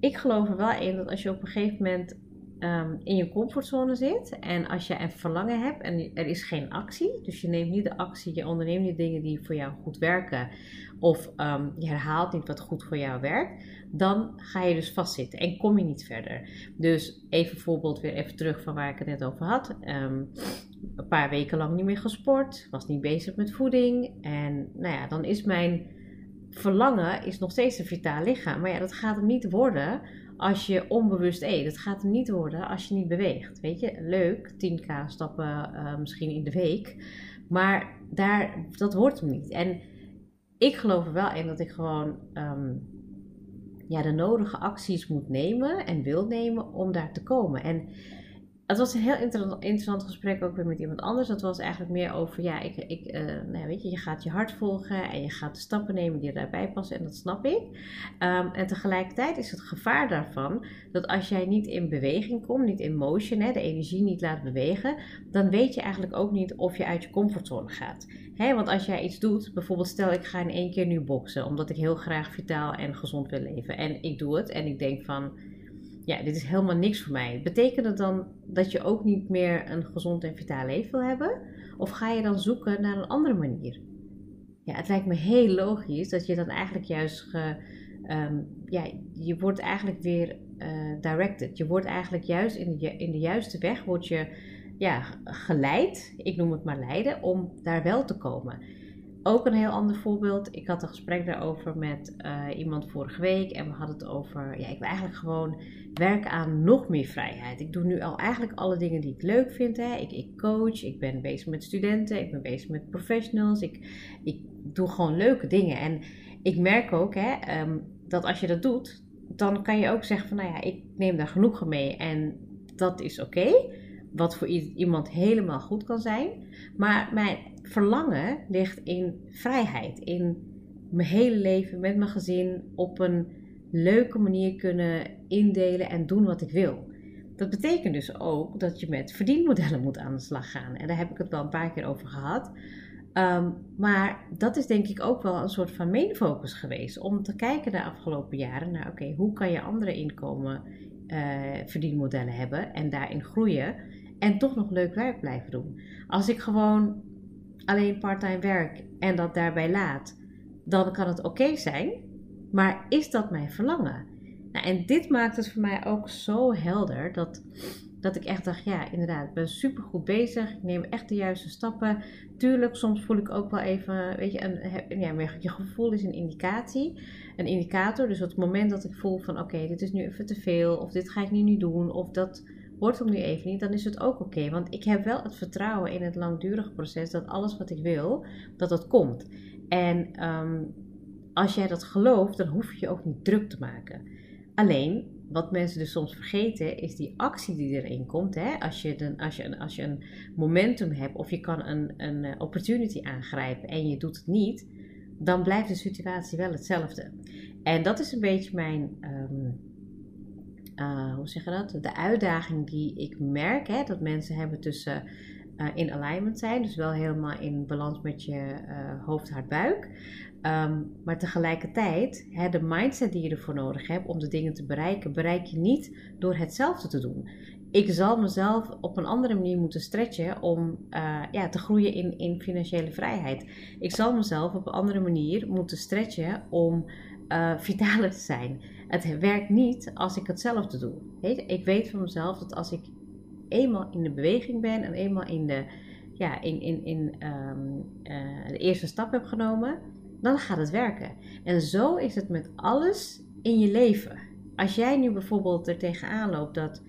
ik 0.00 0.16
geloof 0.16 0.48
er 0.48 0.56
wel 0.56 0.80
in 0.80 0.96
dat 0.96 1.08
als 1.08 1.22
je 1.22 1.30
op 1.30 1.42
een 1.42 1.48
gegeven 1.48 1.76
moment 1.76 2.18
um, 2.60 3.00
in 3.04 3.16
je 3.16 3.28
comfortzone 3.28 3.94
zit 3.94 4.38
en 4.40 4.68
als 4.68 4.86
je 4.86 5.00
een 5.00 5.10
verlangen 5.10 5.62
hebt 5.62 5.82
en 5.82 6.10
er 6.14 6.26
is 6.26 6.42
geen 6.42 6.70
actie, 6.70 7.20
dus 7.22 7.40
je 7.40 7.48
neemt 7.48 7.70
niet 7.70 7.84
de 7.84 7.96
actie, 7.96 8.34
je 8.34 8.46
onderneemt 8.46 8.84
niet 8.84 8.96
dingen 8.96 9.22
die 9.22 9.44
voor 9.44 9.54
jou 9.54 9.72
goed 9.82 9.98
werken 9.98 10.48
of 11.00 11.30
um, 11.36 11.72
je 11.78 11.88
herhaalt 11.88 12.32
niet 12.32 12.46
wat 12.46 12.60
goed 12.60 12.84
voor 12.84 12.98
jou 12.98 13.20
werkt, 13.20 13.64
dan 13.90 14.32
ga 14.36 14.64
je 14.64 14.74
dus 14.74 14.92
vastzitten 14.92 15.38
en 15.38 15.56
kom 15.56 15.78
je 15.78 15.84
niet 15.84 16.04
verder. 16.04 16.48
Dus 16.76 17.26
even 17.28 17.58
voorbeeld 17.58 18.00
weer 18.00 18.14
even 18.14 18.36
terug 18.36 18.62
van 18.62 18.74
waar 18.74 18.90
ik 18.90 18.98
het 18.98 19.08
net 19.08 19.24
over 19.24 19.46
had. 19.46 19.76
Um, 19.84 20.30
een 20.96 21.08
paar 21.08 21.30
weken 21.30 21.58
lang 21.58 21.76
niet 21.76 21.84
meer 21.84 21.98
gesport, 21.98 22.68
was 22.70 22.86
niet 22.86 23.00
bezig 23.00 23.36
met 23.36 23.52
voeding 23.52 24.12
en 24.20 24.70
nou 24.74 24.94
ja, 24.94 25.06
dan 25.06 25.24
is 25.24 25.42
mijn 25.42 25.98
verlangen 26.50 27.24
is 27.24 27.38
nog 27.38 27.50
steeds 27.50 27.78
een 27.78 27.84
vitaal 27.84 28.24
lichaam. 28.24 28.60
Maar 28.60 28.70
ja, 28.70 28.78
dat 28.78 28.92
gaat 28.92 29.16
hem 29.16 29.26
niet 29.26 29.50
worden 29.50 30.00
als 30.36 30.66
je 30.66 30.84
onbewust 30.88 31.42
eet. 31.42 31.64
Het 31.64 31.78
gaat 31.78 32.02
hem 32.02 32.10
niet 32.10 32.30
worden 32.30 32.68
als 32.68 32.88
je 32.88 32.94
niet 32.94 33.08
beweegt. 33.08 33.60
Weet 33.60 33.80
je, 33.80 33.96
leuk, 34.00 34.52
10k 34.52 35.06
stappen 35.06 35.70
uh, 35.74 35.96
misschien 35.98 36.30
in 36.30 36.44
de 36.44 36.50
week. 36.50 36.96
Maar 37.48 37.96
daar, 38.10 38.66
dat 38.70 38.94
wordt 38.94 39.20
hem 39.20 39.30
niet. 39.30 39.50
En 39.50 39.80
ik 40.58 40.76
geloof 40.76 41.06
er 41.06 41.12
wel 41.12 41.32
in 41.32 41.46
dat 41.46 41.60
ik 41.60 41.70
gewoon 41.70 42.16
um, 42.34 42.88
ja, 43.88 44.02
de 44.02 44.12
nodige 44.12 44.58
acties 44.58 45.08
moet 45.08 45.28
nemen 45.28 45.86
en 45.86 46.02
wil 46.02 46.26
nemen 46.26 46.72
om 46.72 46.92
daar 46.92 47.12
te 47.12 47.22
komen. 47.22 47.62
En 47.62 47.88
het 48.70 48.78
was 48.78 48.94
een 48.94 49.00
heel 49.00 49.16
interessant 49.58 50.02
gesprek 50.02 50.42
ook 50.42 50.56
weer 50.56 50.66
met 50.66 50.78
iemand 50.78 51.00
anders. 51.00 51.28
Dat 51.28 51.40
was 51.40 51.58
eigenlijk 51.58 51.90
meer 51.90 52.12
over, 52.12 52.42
ja, 52.42 52.60
ik, 52.60 52.76
ik, 52.76 53.14
uh, 53.14 53.24
nou 53.52 53.66
weet 53.66 53.82
je, 53.82 53.90
je 53.90 53.96
gaat 53.96 54.22
je 54.22 54.30
hart 54.30 54.52
volgen 54.52 55.10
en 55.10 55.22
je 55.22 55.30
gaat 55.30 55.54
de 55.54 55.60
stappen 55.60 55.94
nemen 55.94 56.20
die 56.20 56.32
daarbij 56.32 56.72
passen 56.72 56.98
en 56.98 57.04
dat 57.04 57.14
snap 57.14 57.44
ik. 57.44 57.60
Um, 58.18 58.50
en 58.52 58.66
tegelijkertijd 58.66 59.36
is 59.36 59.50
het 59.50 59.60
gevaar 59.60 60.08
daarvan 60.08 60.64
dat 60.92 61.06
als 61.06 61.28
jij 61.28 61.46
niet 61.46 61.66
in 61.66 61.88
beweging 61.88 62.46
komt, 62.46 62.64
niet 62.64 62.80
in 62.80 62.96
motion, 62.96 63.40
hè, 63.40 63.52
de 63.52 63.60
energie 63.60 64.02
niet 64.02 64.20
laat 64.20 64.42
bewegen, 64.42 64.96
dan 65.30 65.50
weet 65.50 65.74
je 65.74 65.80
eigenlijk 65.80 66.16
ook 66.16 66.32
niet 66.32 66.54
of 66.54 66.76
je 66.76 66.86
uit 66.86 67.02
je 67.02 67.10
comfortzone 67.10 67.68
gaat. 67.68 68.06
Hè, 68.34 68.54
want 68.54 68.68
als 68.68 68.86
jij 68.86 69.02
iets 69.02 69.18
doet, 69.18 69.50
bijvoorbeeld 69.54 69.88
stel 69.88 70.12
ik 70.12 70.24
ga 70.24 70.40
in 70.40 70.50
één 70.50 70.70
keer 70.70 70.86
nu 70.86 71.00
boksen, 71.00 71.46
omdat 71.46 71.70
ik 71.70 71.76
heel 71.76 71.96
graag 71.96 72.34
vitaal 72.34 72.72
en 72.72 72.94
gezond 72.94 73.30
wil 73.30 73.40
leven. 73.40 73.76
En 73.76 74.02
ik 74.02 74.18
doe 74.18 74.36
het 74.36 74.50
en 74.50 74.66
ik 74.66 74.78
denk 74.78 75.04
van 75.04 75.32
ja, 76.10 76.22
dit 76.22 76.36
is 76.36 76.42
helemaal 76.42 76.76
niks 76.76 77.02
voor 77.02 77.12
mij. 77.12 77.40
Betekent 77.44 77.86
het 77.86 77.96
dan 77.96 78.26
dat 78.46 78.72
je 78.72 78.82
ook 78.82 79.04
niet 79.04 79.28
meer 79.28 79.70
een 79.70 79.84
gezond 79.84 80.24
en 80.24 80.36
vitaal 80.36 80.66
leven 80.66 80.90
wil 80.90 81.08
hebben? 81.08 81.40
Of 81.78 81.90
ga 81.90 82.10
je 82.10 82.22
dan 82.22 82.38
zoeken 82.38 82.82
naar 82.82 82.96
een 82.96 83.06
andere 83.06 83.34
manier? 83.34 83.80
Ja, 84.64 84.74
het 84.74 84.88
lijkt 84.88 85.06
me 85.06 85.14
heel 85.14 85.48
logisch 85.48 86.08
dat 86.08 86.26
je 86.26 86.34
dan 86.34 86.48
eigenlijk 86.48 86.86
juist 86.86 87.20
ge, 87.20 87.56
um, 88.08 88.46
ja, 88.64 88.90
je 89.12 89.38
wordt 89.38 89.58
eigenlijk 89.58 90.02
weer 90.02 90.36
uh, 90.58 91.00
directed. 91.00 91.56
Je 91.56 91.66
wordt 91.66 91.86
eigenlijk 91.86 92.24
juist 92.24 92.56
in 92.56 92.78
de, 92.78 92.96
in 92.96 93.10
de 93.10 93.18
juiste 93.18 93.58
weg 93.58 93.84
wordt 93.84 94.06
je 94.06 94.26
ja, 94.78 95.02
geleid, 95.24 96.14
ik 96.16 96.36
noem 96.36 96.52
het 96.52 96.64
maar 96.64 96.78
leiden, 96.78 97.22
om 97.22 97.52
daar 97.62 97.82
wel 97.82 98.04
te 98.04 98.16
komen. 98.16 98.58
Ook 99.22 99.46
een 99.46 99.52
heel 99.52 99.70
ander 99.70 99.96
voorbeeld. 99.96 100.48
Ik 100.56 100.66
had 100.66 100.82
een 100.82 100.88
gesprek 100.88 101.26
daarover 101.26 101.78
met 101.78 102.14
uh, 102.18 102.58
iemand 102.58 102.90
vorige 102.90 103.20
week. 103.20 103.50
En 103.50 103.66
we 103.66 103.72
hadden 103.72 103.96
het 103.96 104.06
over, 104.06 104.60
ja, 104.60 104.68
ik 104.68 104.78
wil 104.78 104.88
eigenlijk 104.88 105.16
gewoon 105.18 105.60
werken 105.94 106.30
aan 106.30 106.64
nog 106.64 106.88
meer 106.88 107.04
vrijheid. 107.04 107.60
Ik 107.60 107.72
doe 107.72 107.84
nu 107.84 108.00
al 108.00 108.18
eigenlijk 108.18 108.52
alle 108.58 108.76
dingen 108.76 109.00
die 109.00 109.14
ik 109.14 109.22
leuk 109.22 109.52
vind. 109.52 109.76
Hè. 109.76 109.96
Ik, 109.96 110.12
ik 110.12 110.36
coach, 110.36 110.82
ik 110.82 110.98
ben 110.98 111.20
bezig 111.20 111.46
met 111.46 111.64
studenten, 111.64 112.20
ik 112.20 112.30
ben 112.30 112.42
bezig 112.42 112.68
met 112.68 112.90
professionals. 112.90 113.60
Ik, 113.60 113.78
ik 114.24 114.40
doe 114.62 114.88
gewoon 114.88 115.16
leuke 115.16 115.46
dingen. 115.46 115.78
En 115.78 116.00
ik 116.42 116.58
merk 116.58 116.92
ook 116.92 117.14
hè, 117.14 117.60
um, 117.60 117.82
dat 118.08 118.24
als 118.24 118.40
je 118.40 118.46
dat 118.46 118.62
doet, 118.62 119.02
dan 119.28 119.62
kan 119.62 119.78
je 119.78 119.90
ook 119.90 120.04
zeggen 120.04 120.28
van, 120.28 120.36
nou 120.36 120.48
ja, 120.48 120.60
ik 120.60 120.82
neem 120.96 121.16
daar 121.16 121.28
genoegen 121.28 121.68
mee. 121.68 121.96
En 121.96 122.36
dat 122.76 123.00
is 123.00 123.20
oké. 123.20 123.52
Wat 124.12 124.36
voor 124.36 124.46
iemand 124.46 125.10
helemaal 125.10 125.60
goed 125.60 125.84
kan 125.84 125.98
zijn. 125.98 126.28
Maar 126.76 127.10
mijn 127.14 127.38
verlangen 127.62 128.38
ligt 128.48 128.80
in 128.84 129.20
vrijheid. 129.30 129.98
In 129.98 130.36
mijn 130.90 131.08
hele 131.08 131.36
leven 131.36 131.80
met 131.80 131.96
mijn 131.96 132.10
gezin 132.10 132.62
op 132.74 132.98
een 132.98 133.26
leuke 133.70 134.18
manier 134.18 134.56
kunnen 134.56 135.06
indelen 135.28 135.90
en 135.90 136.06
doen 136.06 136.24
wat 136.24 136.40
ik 136.40 136.50
wil. 136.50 136.88
Dat 137.36 137.50
betekent 137.50 137.94
dus 137.94 138.20
ook 138.20 138.60
dat 138.60 138.80
je 138.80 138.88
met 138.88 139.12
verdienmodellen 139.12 139.80
moet 139.80 139.98
aan 139.98 140.14
de 140.14 140.20
slag 140.20 140.50
gaan. 140.50 140.74
En 140.74 140.86
daar 140.86 140.96
heb 140.96 141.10
ik 141.10 141.18
het 141.18 141.28
wel 141.28 141.42
een 141.42 141.48
paar 141.48 141.72
keer 141.72 141.84
over 141.84 142.06
gehad. 142.06 142.50
Um, 143.14 143.54
maar 143.76 144.24
dat 144.38 144.56
is 144.56 144.66
denk 144.66 144.86
ik 144.86 145.02
ook 145.02 145.22
wel 145.22 145.42
een 145.42 145.48
soort 145.48 145.70
van 145.70 145.90
main 145.90 146.14
focus 146.14 146.52
geweest. 146.52 146.98
Om 146.98 147.22
te 147.22 147.36
kijken 147.36 147.72
de 147.72 147.84
afgelopen 147.84 148.38
jaren 148.38 148.70
naar, 148.70 148.88
oké, 148.88 149.14
hoe 149.16 149.32
kan 149.32 149.50
je 149.50 149.60
andere 149.60 149.94
inkomen 149.94 150.62
uh, 151.06 151.18
verdienmodellen 151.66 152.34
hebben 152.34 152.72
en 152.72 152.90
daarin 152.90 153.24
groeien. 153.24 153.74
En 154.18 154.38
toch 154.38 154.56
nog 154.56 154.70
leuk 154.70 154.94
werk 154.94 155.20
blijven 155.20 155.50
doen. 155.50 155.80
Als 156.06 156.28
ik 156.28 156.38
gewoon 156.38 157.02
alleen 157.64 157.98
parttime 157.98 158.38
werk 158.38 158.84
en 158.98 159.16
dat 159.16 159.34
daarbij 159.34 159.70
laat, 159.70 160.18
dan 160.64 160.92
kan 160.92 161.06
het 161.06 161.22
oké 161.22 161.56
zijn. 161.56 161.92
Maar 162.52 162.86
is 162.88 163.10
dat 163.10 163.30
mijn 163.30 163.50
verlangen? 163.50 164.06
Nou, 164.52 164.66
en 164.66 164.86
dit 164.86 165.08
maakt 165.08 165.36
het 165.36 165.52
voor 165.52 165.62
mij 165.62 165.84
ook 165.86 166.08
zo 166.08 166.54
helder 166.54 167.12
dat 167.12 167.42
Dat 168.00 168.16
ik 168.16 168.24
echt 168.24 168.44
dacht, 168.44 168.64
ja, 168.64 168.90
inderdaad, 168.90 169.28
ik 169.28 169.34
ben 169.34 169.48
super 169.48 169.82
goed 169.82 170.04
bezig. 170.04 170.50
Ik 170.50 170.62
neem 170.62 170.82
echt 170.82 171.08
de 171.08 171.14
juiste 171.14 171.48
stappen. 171.48 172.02
Tuurlijk, 172.36 172.76
soms 172.76 173.04
voel 173.04 173.16
ik 173.16 173.30
ook 173.30 173.50
wel 173.50 173.60
even, 173.60 174.16
weet 174.16 174.32
je, 174.32 174.44
een, 174.44 175.00
ja, 175.00 175.12
je 175.38 175.48
gevoel 175.48 175.92
is 175.92 176.02
een 176.02 176.12
indicatie. 176.12 177.00
Een 177.36 177.46
indicator. 177.46 178.08
Dus 178.08 178.22
op 178.22 178.28
het 178.28 178.38
moment 178.38 178.70
dat 178.70 178.84
ik 178.84 178.94
voel 178.94 179.18
van, 179.18 179.38
oké, 179.38 179.66
dit 179.66 179.80
is 179.80 179.92
nu 179.92 180.02
even 180.04 180.26
te 180.26 180.34
veel. 180.34 180.76
Of 180.76 180.92
dit 180.92 181.10
ga 181.10 181.22
ik 181.22 181.30
nu 181.30 181.42
niet 181.42 181.60
doen. 181.60 181.92
Of 181.92 182.10
dat 182.10 182.44
wordt 182.80 182.98
hem 182.98 183.10
nu 183.10 183.16
even 183.16 183.50
niet. 183.50 183.60
Dan 183.60 183.72
is 183.72 183.84
het 183.84 184.00
ook 184.00 184.20
oké. 184.20 184.50
want 184.50 184.74
ik 184.74 184.84
heb 184.84 185.04
wel 185.04 185.22
het 185.22 185.34
vertrouwen 185.34 185.92
in 185.92 186.02
het 186.02 186.14
langdurige 186.14 186.70
proces. 186.70 187.10
Dat 187.10 187.26
alles 187.26 187.56
wat 187.56 187.70
ik 187.70 187.82
wil, 187.82 188.24
dat 188.56 188.68
dat 188.68 188.86
komt. 188.86 189.26
En 189.68 190.12
ehm, 190.12 190.62
als 191.32 191.54
jij 191.54 191.66
dat 191.66 191.84
gelooft, 191.84 192.36
dan 192.36 192.48
hoef 192.48 192.72
je 192.72 192.80
je 192.80 192.88
ook 192.88 193.04
niet 193.04 193.24
druk 193.24 193.48
te 193.48 193.56
maken. 193.58 194.02
Alleen, 194.54 195.18
wat 195.28 195.52
mensen 195.52 195.78
dus 195.78 195.92
soms 195.92 196.14
vergeten, 196.14 196.76
is 196.76 196.96
die 196.96 197.14
actie 197.16 197.56
die 197.56 197.82
erin 197.82 198.06
komt. 198.06 198.34
Hè? 198.34 198.58
Als, 198.58 198.82
je 198.82 199.14
als, 199.16 199.36
je 199.36 199.44
een, 199.44 199.58
als 199.58 199.76
je 199.76 199.82
een 199.82 200.02
momentum 200.36 200.92
hebt 200.92 201.16
of 201.16 201.30
je 201.30 201.40
kan 201.40 201.66
een, 201.66 201.94
een 201.96 202.24
eh, 202.24 202.34
opportunity 202.38 203.00
aangrijpen 203.02 203.68
en 203.68 203.88
je 203.88 203.96
doet 203.96 204.16
het 204.16 204.26
niet, 204.26 204.66
dan 205.18 205.42
blijft 205.42 205.68
de 205.68 205.74
situatie 205.74 206.38
wel 206.38 206.50
hetzelfde. 206.50 207.10
En 207.62 207.82
dat 207.82 207.98
is 207.98 208.12
een 208.12 208.20
beetje 208.20 208.54
mijn, 208.54 208.96
um, 209.00 209.69
uh, 210.80 211.14
hoe 211.14 211.28
zeg 211.28 211.44
je 211.44 211.50
dat? 211.50 211.82
De 211.82 211.96
uitdaging 211.96 212.70
die 212.70 212.94
ik 212.94 213.18
merk 213.18 213.68
hè, 213.68 213.84
dat 213.84 214.00
mensen 214.00 214.36
hebben 214.36 214.60
tussen 214.60 215.02
uh, 215.56 215.66
in 215.74 215.92
alignment 215.92 216.38
zijn, 216.38 216.62
dus 216.62 216.76
wel 216.76 216.92
helemaal 216.92 217.38
in 217.38 217.66
balans 217.66 218.00
met 218.02 218.24
je 218.24 218.54
hoofd, 219.06 219.30
hart, 219.30 219.48
buik. 219.48 219.88
Ehm, 220.42 220.82
maar 221.04 221.18
tegelijkertijd, 221.18 222.26
hè, 222.30 222.48
de 222.48 222.62
mindset 222.62 223.12
die 223.12 223.22
je 223.22 223.30
ervoor 223.30 223.54
nodig 223.54 223.86
hebt 223.86 224.06
om 224.06 224.18
de 224.18 224.28
dingen 224.28 224.54
te 224.54 224.64
bereiken, 224.64 225.12
bereik 225.12 225.44
je 225.44 225.58
niet 225.58 225.96
door 226.18 226.36
hetzelfde 226.36 226.88
te 226.88 227.00
doen. 227.00 227.28
Ik 227.70 227.90
zal 227.90 228.16
mezelf 228.20 228.76
op 228.80 228.96
een 228.96 229.06
andere 229.06 229.34
manier 229.34 229.58
moeten 229.58 229.80
stretchen 229.80 230.42
om 230.42 230.78
ja, 231.30 231.48
te 231.48 231.58
groeien 231.58 231.94
in, 231.94 232.18
in 232.18 232.42
financiële 232.42 232.92
vrijheid. 232.92 233.46
Ik 233.78 233.94
zal 233.94 234.14
mezelf 234.14 234.54
op 234.54 234.66
een 234.66 234.72
andere 234.72 235.00
manier 235.00 235.48
moeten 235.48 235.76
stretchen 235.76 236.42
om 236.50 236.84
uh, 237.32 237.58
vitaler 237.58 238.10
te 238.10 238.18
zijn. 238.18 238.60
Het 238.88 239.18
werkt 239.18 239.48
niet 239.48 239.90
als 239.94 240.16
ik 240.16 240.26
hetzelfde 240.26 240.78
doe. 240.78 240.94
Ik 241.46 241.64
weet 241.64 241.90
van 241.90 242.00
mezelf 242.00 242.38
dat 242.38 242.54
als 242.54 242.72
ik 242.72 242.80
eenmaal 243.48 243.90
in 243.90 244.02
de 244.02 244.10
beweging 244.10 244.60
ben 244.60 244.82
en 244.82 244.92
eenmaal 244.92 245.26
in 245.26 245.46
de, 245.46 245.64
ja, 246.12 246.40
in, 246.40 246.60
in, 246.60 246.84
in 246.84 247.14
um, 247.26 247.84
uh, 248.02 248.48
de 248.48 248.58
eerste 248.58 248.86
stap 248.86 249.12
heb 249.12 249.24
genomen, 249.24 249.78
dan 250.20 250.38
gaat 250.38 250.58
het 250.58 250.70
werken. 250.70 251.10
En 251.44 251.60
zo 251.60 251.96
is 251.96 252.14
het 252.14 252.28
met 252.28 252.50
alles 252.56 253.22
in 253.42 253.58
je 253.58 253.70
leven. 253.70 254.18
Als 254.56 254.74
jij 254.74 254.98
nu 254.98 255.10
bijvoorbeeld 255.10 255.68
er 255.68 255.78
tegenaan 255.78 256.30
loopt 256.30 256.54
dat, 256.54 256.82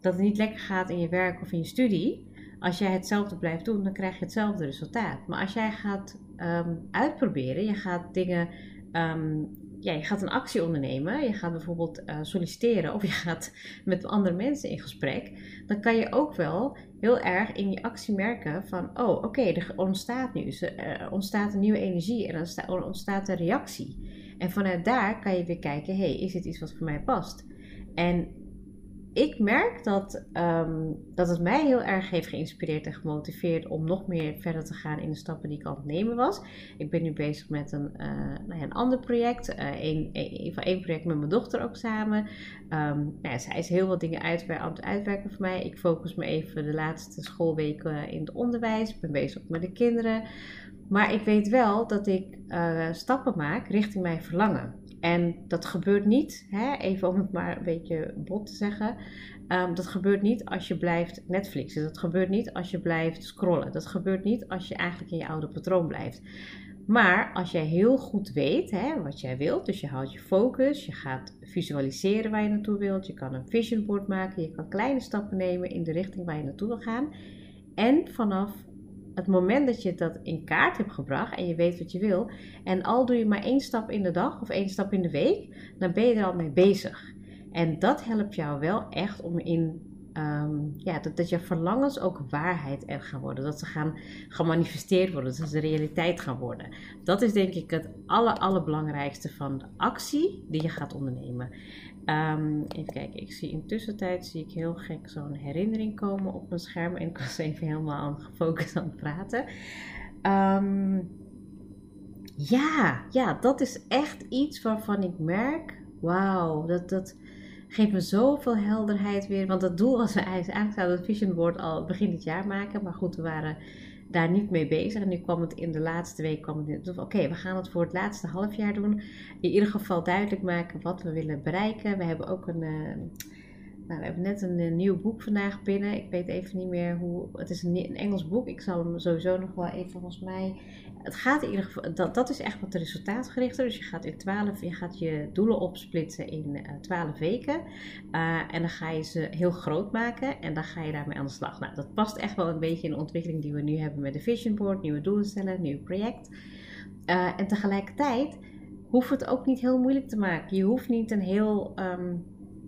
dat 0.00 0.12
het 0.12 0.22
niet 0.22 0.36
lekker 0.36 0.58
gaat 0.58 0.90
in 0.90 1.00
je 1.00 1.08
werk 1.08 1.42
of 1.42 1.52
in 1.52 1.58
je 1.58 1.64
studie, 1.64 2.26
als 2.58 2.78
jij 2.78 2.92
hetzelfde 2.92 3.36
blijft 3.36 3.64
doen, 3.64 3.84
dan 3.84 3.92
krijg 3.92 4.18
je 4.18 4.24
hetzelfde 4.24 4.64
resultaat. 4.64 5.26
Maar 5.26 5.40
als 5.40 5.52
jij 5.52 5.70
gaat 5.70 6.18
um, 6.36 6.88
uitproberen, 6.90 7.64
je 7.64 7.74
gaat 7.74 8.14
dingen 8.14 8.48
um, 8.92 9.48
ja, 9.84 9.92
je 9.92 10.04
gaat 10.04 10.22
een 10.22 10.28
actie 10.28 10.64
ondernemen, 10.64 11.24
je 11.24 11.32
gaat 11.32 11.52
bijvoorbeeld 11.52 12.02
uh, 12.06 12.18
solliciteren 12.22 12.94
of 12.94 13.02
je 13.02 13.08
gaat 13.26 13.52
met 13.84 14.06
andere 14.06 14.34
mensen 14.34 14.70
in 14.70 14.80
gesprek, 14.80 15.32
dan 15.66 15.80
kan 15.80 15.96
je 15.96 16.12
ook 16.12 16.34
wel 16.34 16.76
heel 17.00 17.18
erg 17.20 17.52
in 17.52 17.68
die 17.68 17.84
actie 17.84 18.14
merken 18.14 18.66
van, 18.66 18.98
oh 19.00 19.22
oké, 19.22 19.42
er 19.42 19.72
ontstaat 19.76 20.34
nu, 20.34 20.50
er 20.76 21.10
ontstaat 21.10 21.54
een 21.54 21.60
nieuwe 21.60 21.78
energie 21.78 22.28
en 22.28 22.34
er 22.66 22.84
ontstaat 22.84 23.28
een 23.28 23.36
reactie. 23.36 24.12
En 24.38 24.50
vanuit 24.50 24.84
daar 24.84 25.20
kan 25.20 25.36
je 25.36 25.44
weer 25.44 25.58
kijken, 25.58 25.96
hey, 25.96 26.18
is 26.18 26.32
dit 26.32 26.44
iets 26.44 26.60
wat 26.60 26.72
voor 26.72 26.84
mij 26.84 27.02
past? 27.02 27.44
En 27.94 28.28
ik 29.14 29.38
merk 29.38 29.84
dat, 29.84 30.24
um, 30.32 30.96
dat 31.14 31.28
het 31.28 31.40
mij 31.40 31.66
heel 31.66 31.82
erg 31.82 32.10
heeft 32.10 32.26
geïnspireerd 32.26 32.86
en 32.86 32.94
gemotiveerd 32.94 33.66
om 33.66 33.84
nog 33.84 34.06
meer 34.06 34.34
verder 34.38 34.64
te 34.64 34.74
gaan 34.74 34.98
in 34.98 35.10
de 35.10 35.16
stappen 35.16 35.48
die 35.48 35.58
ik 35.58 35.66
aan 35.66 35.74
het 35.76 35.84
nemen 35.84 36.16
was. 36.16 36.40
Ik 36.78 36.90
ben 36.90 37.02
nu 37.02 37.12
bezig 37.12 37.48
met 37.48 37.72
een, 37.72 37.90
uh, 37.96 38.06
nou 38.46 38.58
ja, 38.58 38.62
een 38.62 38.72
ander 38.72 38.98
project, 38.98 39.58
uh, 39.58 39.82
een, 39.82 40.10
van 40.54 40.62
één 40.62 40.80
project 40.80 41.04
met 41.04 41.16
mijn 41.16 41.28
dochter 41.28 41.62
ook 41.62 41.76
samen. 41.76 42.18
Um, 42.18 42.68
nou 42.70 43.18
ja, 43.22 43.38
zij 43.38 43.58
is 43.58 43.68
heel 43.68 43.86
wat 43.86 44.00
dingen 44.00 44.22
uit, 44.22 44.48
aan 44.48 44.70
het 44.70 44.82
uitwerken 44.82 45.30
voor 45.30 45.40
mij. 45.40 45.64
Ik 45.64 45.78
focus 45.78 46.14
me 46.14 46.24
even 46.24 46.64
de 46.64 46.74
laatste 46.74 47.22
schoolweken 47.22 48.08
in 48.08 48.20
het 48.20 48.32
onderwijs. 48.32 48.90
Ik 48.90 49.00
ben 49.00 49.12
bezig 49.12 49.42
met 49.48 49.62
de 49.62 49.72
kinderen. 49.72 50.22
Maar 50.88 51.12
ik 51.12 51.20
weet 51.20 51.48
wel 51.48 51.86
dat 51.86 52.06
ik 52.06 52.38
uh, 52.48 52.92
stappen 52.92 53.32
maak 53.36 53.68
richting 53.68 54.02
mijn 54.02 54.22
verlangen. 54.22 54.74
En 55.04 55.34
dat 55.48 55.64
gebeurt 55.64 56.04
niet, 56.04 56.46
hè, 56.50 56.76
even 56.76 57.08
om 57.08 57.16
het 57.16 57.32
maar 57.32 57.56
een 57.56 57.64
beetje 57.64 58.14
bot 58.16 58.46
te 58.46 58.54
zeggen. 58.54 58.96
Um, 59.48 59.74
dat 59.74 59.86
gebeurt 59.86 60.22
niet 60.22 60.44
als 60.44 60.68
je 60.68 60.78
blijft 60.78 61.22
Netflixen. 61.28 61.82
Dat 61.82 61.98
gebeurt 61.98 62.28
niet 62.28 62.52
als 62.52 62.70
je 62.70 62.80
blijft 62.80 63.24
scrollen. 63.24 63.72
Dat 63.72 63.86
gebeurt 63.86 64.24
niet 64.24 64.48
als 64.48 64.68
je 64.68 64.74
eigenlijk 64.74 65.10
in 65.10 65.18
je 65.18 65.28
oude 65.28 65.48
patroon 65.48 65.86
blijft. 65.86 66.22
Maar 66.86 67.32
als 67.32 67.50
jij 67.50 67.64
heel 67.64 67.98
goed 67.98 68.32
weet 68.32 68.70
hè, 68.70 69.02
wat 69.02 69.20
jij 69.20 69.36
wilt, 69.36 69.66
dus 69.66 69.80
je 69.80 69.86
houdt 69.86 70.12
je 70.12 70.18
focus, 70.18 70.86
je 70.86 70.92
gaat 70.92 71.36
visualiseren 71.40 72.30
waar 72.30 72.42
je 72.42 72.48
naartoe 72.48 72.78
wilt, 72.78 73.06
je 73.06 73.14
kan 73.14 73.34
een 73.34 73.48
vision 73.48 73.86
board 73.86 74.08
maken, 74.08 74.42
je 74.42 74.50
kan 74.50 74.68
kleine 74.68 75.00
stappen 75.00 75.36
nemen 75.36 75.70
in 75.70 75.84
de 75.84 75.92
richting 75.92 76.24
waar 76.24 76.36
je 76.36 76.44
naartoe 76.44 76.68
wil 76.68 76.80
gaan. 76.80 77.08
En 77.74 78.08
vanaf 78.12 78.64
het 79.14 79.26
moment 79.26 79.66
dat 79.66 79.82
je 79.82 79.94
dat 79.94 80.18
in 80.22 80.44
kaart 80.44 80.76
hebt 80.76 80.92
gebracht 80.92 81.36
en 81.36 81.46
je 81.46 81.54
weet 81.54 81.78
wat 81.78 81.92
je 81.92 81.98
wil, 81.98 82.30
en 82.64 82.82
al 82.82 83.06
doe 83.06 83.16
je 83.16 83.26
maar 83.26 83.42
één 83.42 83.60
stap 83.60 83.90
in 83.90 84.02
de 84.02 84.10
dag 84.10 84.40
of 84.40 84.48
één 84.48 84.68
stap 84.68 84.92
in 84.92 85.02
de 85.02 85.10
week, 85.10 85.72
dan 85.78 85.92
ben 85.92 86.04
je 86.04 86.14
er 86.14 86.24
al 86.24 86.34
mee 86.34 86.50
bezig. 86.50 87.12
En 87.52 87.78
dat 87.78 88.04
helpt 88.04 88.34
jou 88.34 88.60
wel 88.60 88.88
echt 88.88 89.20
om 89.20 89.38
in 89.38 89.92
um, 90.18 90.72
ja, 90.76 90.98
dat, 90.98 91.16
dat 91.16 91.28
je 91.28 91.38
verlangens 91.40 92.00
ook 92.00 92.22
waarheid 92.28 92.82
er 92.86 93.00
gaan 93.00 93.20
worden. 93.20 93.44
Dat 93.44 93.58
ze 93.58 93.66
gaan 93.66 93.98
gemanifesteerd 94.28 95.12
worden, 95.12 95.36
dat 95.38 95.48
ze 95.48 95.60
realiteit 95.60 96.20
gaan 96.20 96.38
worden. 96.38 96.74
Dat 97.04 97.22
is 97.22 97.32
denk 97.32 97.54
ik 97.54 97.70
het 97.70 97.88
aller, 98.06 98.34
allerbelangrijkste 98.34 99.30
van 99.32 99.58
de 99.58 99.64
actie 99.76 100.44
die 100.48 100.62
je 100.62 100.68
gaat 100.68 100.94
ondernemen. 100.94 101.50
Um, 102.06 102.64
even 102.68 102.92
kijken, 102.92 103.20
ik 103.20 103.32
zie 103.32 103.50
in 103.50 103.66
tussentijd 103.66 104.26
zie 104.26 104.44
ik 104.44 104.50
heel 104.50 104.74
gek 104.74 105.08
zo'n 105.08 105.32
herinnering 105.32 105.96
komen 105.96 106.32
op 106.32 106.48
mijn 106.48 106.60
scherm. 106.60 106.96
En 106.96 107.08
ik 107.08 107.18
was 107.18 107.38
even 107.48 107.66
helemaal 107.66 108.14
gefocust 108.14 108.76
aan 108.76 108.84
het 108.84 108.96
praten. 108.96 109.44
Um, 110.22 111.10
ja, 112.36 113.04
ja, 113.10 113.38
dat 113.40 113.60
is 113.60 113.86
echt 113.88 114.22
iets 114.28 114.62
waarvan 114.62 115.02
ik 115.02 115.18
merk, 115.18 115.82
wauw, 116.00 116.66
dat, 116.66 116.88
dat, 116.88 117.16
geeft 117.74 117.92
me 117.92 118.00
zoveel 118.00 118.56
helderheid 118.56 119.26
weer. 119.26 119.46
Want 119.46 119.60
dat 119.60 119.78
doel 119.78 119.96
was 119.96 120.14
eigenlijk 120.14 120.74
zouden 120.74 120.96
het 120.96 121.06
vision 121.06 121.34
board 121.34 121.58
al 121.58 121.84
begin 121.84 122.10
dit 122.10 122.22
jaar 122.22 122.46
maken. 122.46 122.82
Maar 122.82 122.94
goed, 122.94 123.16
we 123.16 123.22
waren 123.22 123.56
daar 124.14 124.30
niet 124.30 124.50
mee 124.50 124.68
bezig. 124.68 125.02
En 125.02 125.08
nu 125.08 125.16
kwam 125.16 125.40
het 125.40 125.52
in 125.52 125.72
de 125.72 125.80
laatste 125.80 126.22
week, 126.22 126.42
kwam 126.42 126.68
het 126.68 126.98
oké, 126.98 127.28
we 127.28 127.34
gaan 127.34 127.56
het 127.56 127.70
voor 127.70 127.82
het 127.82 127.92
laatste 127.92 128.26
half 128.26 128.54
jaar 128.54 128.74
doen. 128.74 129.00
In 129.40 129.50
ieder 129.50 129.68
geval 129.68 130.02
duidelijk 130.02 130.42
maken 130.42 130.82
wat 130.82 131.02
we 131.02 131.12
willen 131.12 131.42
bereiken. 131.42 131.98
We 131.98 132.04
hebben 132.04 132.26
ook 132.26 132.46
een... 132.46 132.62
Uh, 132.62 133.33
nou, 133.86 134.00
we 134.00 134.04
hebben 134.06 134.22
net 134.22 134.42
een, 134.42 134.76
nieuw 134.76 135.00
boek 135.00 135.22
vandaag 135.22 135.62
binnen. 135.62 135.94
Ik 135.94 136.10
weet 136.10 136.28
even 136.28 136.58
niet 136.58 136.68
meer 136.68 136.96
hoe. 136.96 137.28
Het 137.32 137.50
is 137.50 137.62
een, 137.62 137.76
een, 137.76 137.96
Engels 137.96 138.28
boek. 138.28 138.48
Ik 138.48 138.60
zal 138.60 138.84
hem 138.84 138.98
sowieso 138.98 139.38
nog 139.38 139.54
wel 139.54 139.68
even 139.68 139.90
volgens 139.90 140.20
mij. 140.20 140.60
Het 141.02 141.14
gaat 141.14 141.42
in 141.42 141.50
ieder 141.50 141.64
geval. 141.64 141.94
Dat, 141.94 142.14
dat 142.14 142.30
is 142.30 142.40
echt 142.40 142.60
wat 142.60 142.72
de 142.72 142.78
resultaatgerichte. 142.78 143.62
Dus 143.62 143.76
je 143.76 143.82
gaat 143.82 144.04
in 144.04 144.18
12. 144.18 144.60
Je 144.60 144.74
gaat 144.74 144.98
je 144.98 145.28
doelen 145.32 145.58
opsplitsen 145.58 146.26
in 146.26 146.54
uh, 146.54 146.60
eh, 146.60 146.80
12 146.80 147.18
weken. 147.18 147.60
Uh, 148.12 148.40
en 148.50 148.60
dan 148.60 148.68
ga 148.68 148.90
je 148.90 149.02
ze 149.02 149.28
heel 149.30 149.50
groot 149.50 149.92
maken. 149.92 150.40
En 150.40 150.54
dan 150.54 150.64
ga 150.64 150.82
je 150.82 150.92
daarmee 150.92 151.18
aan 151.18 151.26
de 151.26 151.32
slag. 151.32 151.60
Nou, 151.60 151.74
dat 151.74 151.94
past 151.94 152.16
echt 152.16 152.36
wel 152.36 152.48
een 152.48 152.60
beetje 152.60 152.86
in 152.86 152.92
de 152.92 153.00
ontwikkeling 153.00 153.42
die 153.42 153.52
we 153.52 153.62
nu 153.62 153.76
hebben 153.76 154.00
met 154.00 154.12
de 154.12 154.20
Vision 154.20 154.54
Board. 154.54 154.82
Nieuwe 154.82 155.00
doelen 155.00 155.24
stellen, 155.24 155.62
nieuw 155.62 155.82
project. 155.82 156.28
En 157.36 157.46
tegelijkertijd 157.46 158.38
hoeft 158.88 159.10
het 159.10 159.26
ook 159.26 159.46
niet 159.46 159.60
heel 159.60 159.78
moeilijk 159.78 160.08
te 160.08 160.16
maken. 160.16 160.56
Je 160.56 160.62
hoeft 160.62 160.88
niet 160.88 161.10
een 161.10 161.20
heel. 161.20 161.72
Um, 161.76 162.24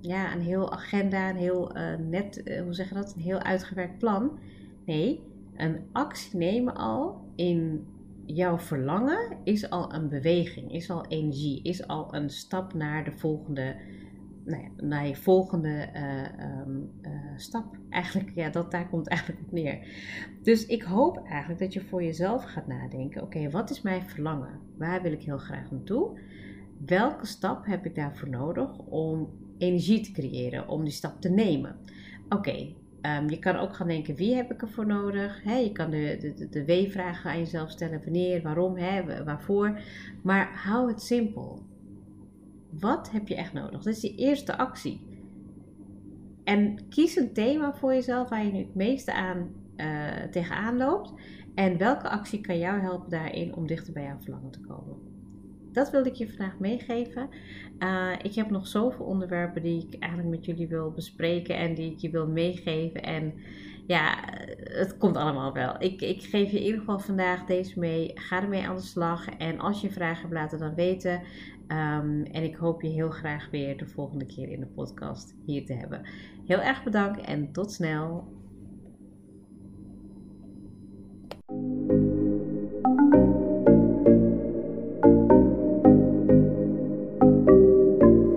ja, 0.06 0.32
een 0.34 0.40
heel 0.40 0.72
agenda, 0.72 1.30
een 1.30 1.36
heel 1.36 1.76
uh, 1.76 1.94
net, 2.08 2.40
uh, 2.44 2.62
hoe 2.62 2.74
zeg 2.74 2.88
je 2.88 2.94
dat, 2.94 3.14
een 3.14 3.22
heel 3.22 3.38
uitgewerkt 3.38 3.98
plan. 3.98 4.38
Nee, 4.84 5.20
een 5.56 5.80
actie 5.92 6.38
nemen 6.38 6.74
al 6.74 7.24
in 7.34 7.86
jouw 8.26 8.58
verlangen 8.58 9.36
is 9.44 9.70
al 9.70 9.94
een 9.94 10.08
beweging, 10.08 10.72
is 10.72 10.90
al 10.90 11.06
energie, 11.06 11.62
is 11.62 11.86
al 11.86 12.14
een 12.14 12.30
stap 12.30 12.74
naar 12.74 13.04
de 13.04 13.12
volgende, 13.12 13.76
nou 14.44 14.62
ja, 14.62 14.68
naar 14.86 15.06
je 15.06 15.16
volgende 15.16 15.88
uh, 15.94 16.60
um, 16.60 16.90
stap. 17.36 17.76
Eigenlijk, 17.90 18.30
ja, 18.34 18.50
dat, 18.50 18.70
daar 18.70 18.88
komt 18.88 19.08
eigenlijk 19.08 19.40
op 19.40 19.52
neer. 19.52 19.78
Dus 20.42 20.66
ik 20.66 20.82
hoop 20.82 21.24
eigenlijk 21.26 21.60
dat 21.60 21.72
je 21.72 21.80
voor 21.80 22.02
jezelf 22.02 22.44
gaat 22.44 22.66
nadenken: 22.66 23.22
oké, 23.22 23.50
wat 23.50 23.70
is 23.70 23.82
mijn 23.82 24.02
verlangen? 24.02 24.60
Waar 24.78 25.02
wil 25.02 25.12
ik 25.12 25.22
heel 25.22 25.38
graag 25.38 25.70
naartoe? 25.70 26.20
Welke 26.86 27.26
stap 27.26 27.66
heb 27.66 27.86
ik 27.86 27.94
daarvoor 27.94 28.28
nodig 28.28 28.78
om 28.78 29.28
energie 29.58 30.00
te 30.00 30.12
creëren 30.12 30.68
om 30.68 30.84
die 30.84 30.92
stap 30.92 31.20
te 31.20 31.28
nemen. 31.28 31.76
Oké, 32.28 32.74
ehm, 33.00 33.28
je 33.28 33.38
kan 33.38 33.56
ook 33.56 33.74
gaan 33.74 33.88
denken, 33.88 34.14
wie 34.14 34.34
heb 34.34 34.52
ik 34.52 34.62
ervoor 34.62 34.86
nodig? 34.86 35.44
je 35.44 35.72
kan 35.72 35.90
de, 35.90 36.34
de, 36.36 36.48
de 36.48 36.64
W-vragen 36.64 37.30
aan 37.30 37.38
jezelf 37.38 37.70
stellen, 37.70 38.00
wanneer, 38.04 38.42
waarom, 38.42 38.74
waarvoor. 39.24 39.80
Maar 40.22 40.60
hou 40.64 40.88
het 40.88 41.02
simpel. 41.02 41.62
Wat 42.70 43.10
heb 43.10 43.28
je 43.28 43.34
echt 43.34 43.52
nodig? 43.52 43.82
Dat 43.82 43.94
is 43.94 44.00
die 44.00 44.16
eerste 44.16 44.56
actie. 44.56 45.00
en 46.44 46.88
kies 46.88 47.16
een 47.16 47.32
thema 47.32 47.74
voor 47.74 47.92
jezelf 47.92 48.28
waar 48.28 48.44
je 48.44 48.52
nu 48.52 48.58
het 48.58 48.74
meeste 48.74 49.12
aan, 49.12 49.50
uh, 49.76 50.22
tegenaan 50.30 50.76
loopt. 50.76 51.12
En 51.54 51.78
welke 51.78 52.08
actie 52.08 52.40
kan 52.40 52.58
jou 52.58 52.80
helpen 52.80 53.10
daarin 53.10 53.54
om 53.54 53.66
dichter 53.66 53.92
bij 53.92 54.02
jouw 54.02 54.20
verlangen 54.20 54.50
te 54.50 54.60
komen? 54.60 55.15
Dat 55.76 55.90
wilde 55.90 56.08
ik 56.08 56.14
je 56.14 56.28
vandaag 56.28 56.58
meegeven. 56.58 57.28
Uh, 57.78 58.12
ik 58.22 58.34
heb 58.34 58.50
nog 58.50 58.66
zoveel 58.66 59.04
onderwerpen 59.04 59.62
die 59.62 59.88
ik 59.88 59.98
eigenlijk 59.98 60.36
met 60.36 60.44
jullie 60.44 60.68
wil 60.68 60.90
bespreken 60.90 61.56
en 61.56 61.74
die 61.74 61.92
ik 61.92 61.98
je 61.98 62.10
wil 62.10 62.26
meegeven. 62.26 63.02
En 63.02 63.34
ja, 63.86 64.18
het 64.62 64.96
komt 64.98 65.16
allemaal 65.16 65.52
wel. 65.52 65.74
Ik, 65.78 66.00
ik 66.00 66.22
geef 66.22 66.50
je 66.50 66.58
in 66.58 66.64
ieder 66.64 66.78
geval 66.78 66.98
vandaag 66.98 67.44
deze 67.44 67.78
mee. 67.78 68.10
Ga 68.14 68.42
ermee 68.42 68.66
aan 68.66 68.76
de 68.76 68.82
slag. 68.82 69.28
En 69.28 69.58
als 69.58 69.80
je 69.80 69.90
vragen 69.90 70.20
hebt, 70.20 70.32
laat 70.32 70.50
het 70.50 70.60
dan 70.60 70.74
weten. 70.74 71.20
Um, 71.68 72.24
en 72.24 72.42
ik 72.42 72.56
hoop 72.56 72.82
je 72.82 72.88
heel 72.88 73.10
graag 73.10 73.50
weer 73.50 73.76
de 73.76 73.86
volgende 73.86 74.26
keer 74.26 74.48
in 74.48 74.60
de 74.60 74.66
podcast 74.66 75.34
hier 75.46 75.66
te 75.66 75.74
hebben. 75.74 76.02
Heel 76.46 76.60
erg 76.60 76.82
bedankt 76.82 77.20
en 77.20 77.52
tot 77.52 77.72
snel. 77.72 78.28